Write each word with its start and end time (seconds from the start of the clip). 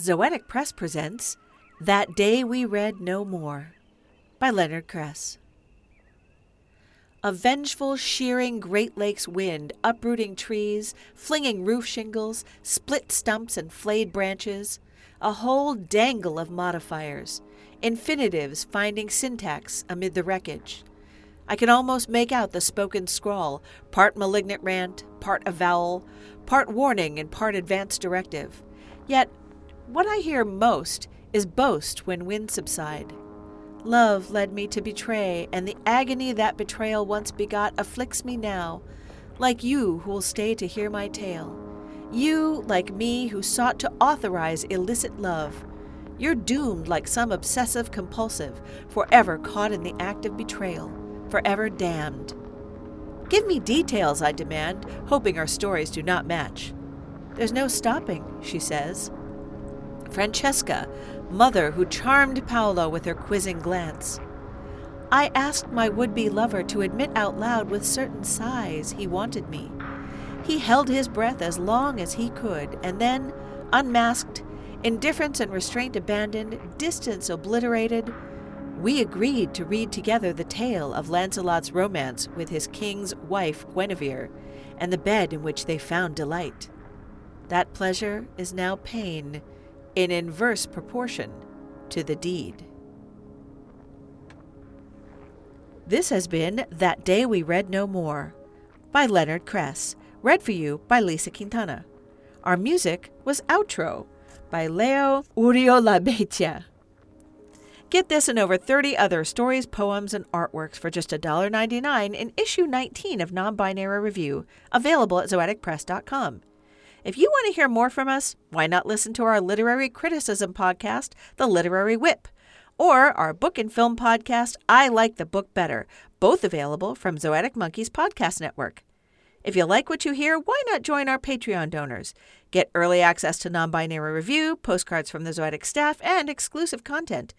Zoetic 0.00 0.46
Press 0.46 0.70
presents 0.70 1.36
That 1.80 2.14
Day 2.14 2.44
We 2.44 2.64
Read 2.64 3.00
No 3.00 3.24
More 3.24 3.72
by 4.38 4.48
Leonard 4.48 4.86
Kress. 4.86 5.38
A 7.24 7.32
vengeful, 7.32 7.96
shearing 7.96 8.60
Great 8.60 8.96
Lakes 8.96 9.26
wind, 9.26 9.72
uprooting 9.82 10.36
trees, 10.36 10.94
flinging 11.16 11.64
roof 11.64 11.84
shingles, 11.84 12.44
split 12.62 13.10
stumps, 13.10 13.56
and 13.56 13.72
flayed 13.72 14.12
branches, 14.12 14.78
a 15.20 15.32
whole 15.32 15.74
dangle 15.74 16.38
of 16.38 16.48
modifiers, 16.48 17.42
infinitives 17.82 18.62
finding 18.62 19.10
syntax 19.10 19.84
amid 19.88 20.14
the 20.14 20.22
wreckage. 20.22 20.84
I 21.48 21.56
can 21.56 21.68
almost 21.68 22.08
make 22.08 22.30
out 22.30 22.52
the 22.52 22.60
spoken 22.60 23.08
scrawl, 23.08 23.64
part 23.90 24.16
malignant 24.16 24.62
rant, 24.62 25.02
part 25.18 25.42
avowal, 25.44 26.06
part 26.46 26.68
warning, 26.68 27.18
and 27.18 27.28
part 27.28 27.56
advance 27.56 27.98
directive. 27.98 28.62
Yet 29.08 29.28
what 29.88 30.06
I 30.06 30.18
hear 30.18 30.44
most 30.44 31.08
is 31.32 31.46
boast 31.46 32.06
when 32.06 32.26
winds 32.26 32.54
subside. 32.54 33.12
Love 33.84 34.30
led 34.30 34.52
me 34.52 34.66
to 34.66 34.80
betray, 34.80 35.48
and 35.52 35.66
the 35.66 35.76
agony 35.86 36.32
that 36.32 36.56
betrayal 36.56 37.06
once 37.06 37.30
begot 37.30 37.72
afflicts 37.78 38.24
me 38.24 38.36
now, 38.36 38.82
like 39.38 39.62
you 39.62 39.98
who 40.00 40.10
will 40.10 40.20
stay 40.20 40.54
to 40.54 40.66
hear 40.66 40.90
my 40.90 41.08
tale. 41.08 41.56
You, 42.12 42.64
like 42.66 42.92
me, 42.92 43.28
who 43.28 43.42
sought 43.42 43.78
to 43.80 43.92
authorize 44.00 44.64
illicit 44.64 45.20
love. 45.20 45.64
You're 46.18 46.34
doomed 46.34 46.88
like 46.88 47.06
some 47.06 47.30
obsessive 47.30 47.90
compulsive, 47.90 48.60
forever 48.88 49.38
caught 49.38 49.72
in 49.72 49.82
the 49.82 49.94
act 50.00 50.26
of 50.26 50.36
betrayal, 50.36 50.90
forever 51.30 51.70
damned. 51.70 52.34
Give 53.28 53.46
me 53.46 53.60
details, 53.60 54.22
I 54.22 54.32
demand, 54.32 54.86
hoping 55.06 55.38
our 55.38 55.46
stories 55.46 55.90
do 55.90 56.02
not 56.02 56.26
match. 56.26 56.72
There's 57.34 57.52
no 57.52 57.68
stopping, 57.68 58.24
she 58.42 58.58
says. 58.58 59.12
Francesca, 60.10 60.88
mother 61.30 61.70
who 61.70 61.84
charmed 61.84 62.46
Paolo 62.46 62.88
with 62.88 63.04
her 63.04 63.14
quizzing 63.14 63.58
glance. 63.58 64.20
I 65.10 65.30
asked 65.34 65.70
my 65.72 65.88
would 65.88 66.14
be 66.14 66.28
lover 66.28 66.62
to 66.64 66.82
admit 66.82 67.10
out 67.14 67.38
loud 67.38 67.70
with 67.70 67.86
certain 67.86 68.24
sighs 68.24 68.92
he 68.92 69.06
wanted 69.06 69.48
me. 69.48 69.70
He 70.44 70.58
held 70.58 70.88
his 70.88 71.08
breath 71.08 71.40
as 71.42 71.58
long 71.58 72.00
as 72.00 72.14
he 72.14 72.30
could, 72.30 72.78
and 72.82 73.00
then, 73.00 73.32
unmasked, 73.72 74.42
indifference 74.82 75.40
and 75.40 75.50
restraint 75.50 75.96
abandoned, 75.96 76.58
distance 76.78 77.30
obliterated, 77.30 78.12
we 78.80 79.00
agreed 79.00 79.54
to 79.54 79.64
read 79.64 79.90
together 79.90 80.32
the 80.32 80.44
tale 80.44 80.94
of 80.94 81.10
Lancelot's 81.10 81.72
romance 81.72 82.28
with 82.36 82.48
his 82.48 82.68
king's 82.68 83.14
wife 83.16 83.66
Guinevere, 83.74 84.30
and 84.78 84.92
the 84.92 84.98
bed 84.98 85.32
in 85.32 85.42
which 85.42 85.66
they 85.66 85.78
found 85.78 86.14
delight. 86.14 86.70
That 87.48 87.72
pleasure 87.72 88.28
is 88.36 88.52
now 88.52 88.76
pain 88.76 89.42
in 89.98 90.12
inverse 90.12 90.64
proportion 90.64 91.28
to 91.88 92.04
the 92.04 92.14
deed. 92.14 92.64
This 95.88 96.10
has 96.10 96.28
been 96.28 96.66
That 96.70 97.04
Day 97.04 97.26
We 97.26 97.42
Read 97.42 97.68
No 97.68 97.84
More 97.84 98.32
by 98.92 99.06
Leonard 99.06 99.44
Kress, 99.44 99.96
read 100.22 100.40
for 100.40 100.52
you 100.52 100.80
by 100.86 101.00
Lisa 101.00 101.32
Quintana. 101.32 101.84
Our 102.44 102.56
music 102.56 103.10
was 103.24 103.40
Outro 103.48 104.06
by 104.50 104.68
Leo 104.68 105.24
Uriolabeitia. 105.36 106.66
Get 107.90 108.08
this 108.08 108.28
and 108.28 108.38
over 108.38 108.56
30 108.56 108.96
other 108.96 109.24
stories, 109.24 109.66
poems, 109.66 110.14
and 110.14 110.30
artworks 110.30 110.76
for 110.76 110.90
just 110.90 111.10
$1.99 111.10 112.14
in 112.14 112.32
issue 112.36 112.66
19 112.66 113.20
of 113.20 113.32
Non 113.32 113.56
Binary 113.56 113.98
Review, 113.98 114.46
available 114.70 115.18
at 115.18 115.28
zoeticpress.com. 115.28 116.42
If 117.04 117.16
you 117.16 117.30
want 117.30 117.46
to 117.46 117.52
hear 117.52 117.68
more 117.68 117.90
from 117.90 118.08
us, 118.08 118.34
why 118.50 118.66
not 118.66 118.86
listen 118.86 119.12
to 119.14 119.24
our 119.24 119.40
literary 119.40 119.88
criticism 119.88 120.52
podcast, 120.52 121.12
The 121.36 121.46
Literary 121.46 121.96
Whip, 121.96 122.28
or 122.76 123.12
our 123.12 123.32
book 123.32 123.56
and 123.56 123.72
film 123.72 123.96
podcast, 123.96 124.56
I 124.68 124.88
Like 124.88 125.16
the 125.16 125.26
Book 125.26 125.54
Better, 125.54 125.86
both 126.18 126.42
available 126.42 126.94
from 126.94 127.16
Zoetic 127.16 127.54
Monkeys 127.54 127.88
Podcast 127.88 128.40
Network. 128.40 128.82
If 129.44 129.54
you 129.54 129.64
like 129.64 129.88
what 129.88 130.04
you 130.04 130.12
hear, 130.12 130.38
why 130.38 130.60
not 130.66 130.82
join 130.82 131.08
our 131.08 131.18
Patreon 131.18 131.70
donors? 131.70 132.14
Get 132.50 132.70
early 132.74 133.00
access 133.00 133.38
to 133.38 133.50
non 133.50 133.70
binary 133.70 134.12
review, 134.12 134.56
postcards 134.56 135.08
from 135.08 135.24
the 135.24 135.30
Zoetic 135.30 135.64
staff, 135.64 135.98
and 136.02 136.28
exclusive 136.28 136.82
content. 136.82 137.32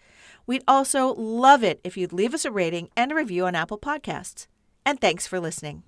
We'd 0.48 0.64
also 0.68 1.14
love 1.16 1.64
it 1.64 1.82
if 1.84 1.98
you'd 1.98 2.14
leave 2.14 2.34
us 2.34 2.46
a 2.46 2.52
rating 2.52 2.90
and 2.96 3.12
a 3.12 3.16
review 3.16 3.46
on 3.46 3.56
Apple 3.56 3.78
Podcasts. 3.78 4.48
And 4.86 5.02
thanks 5.02 5.28
for 5.28 5.40
listening. 5.40 5.84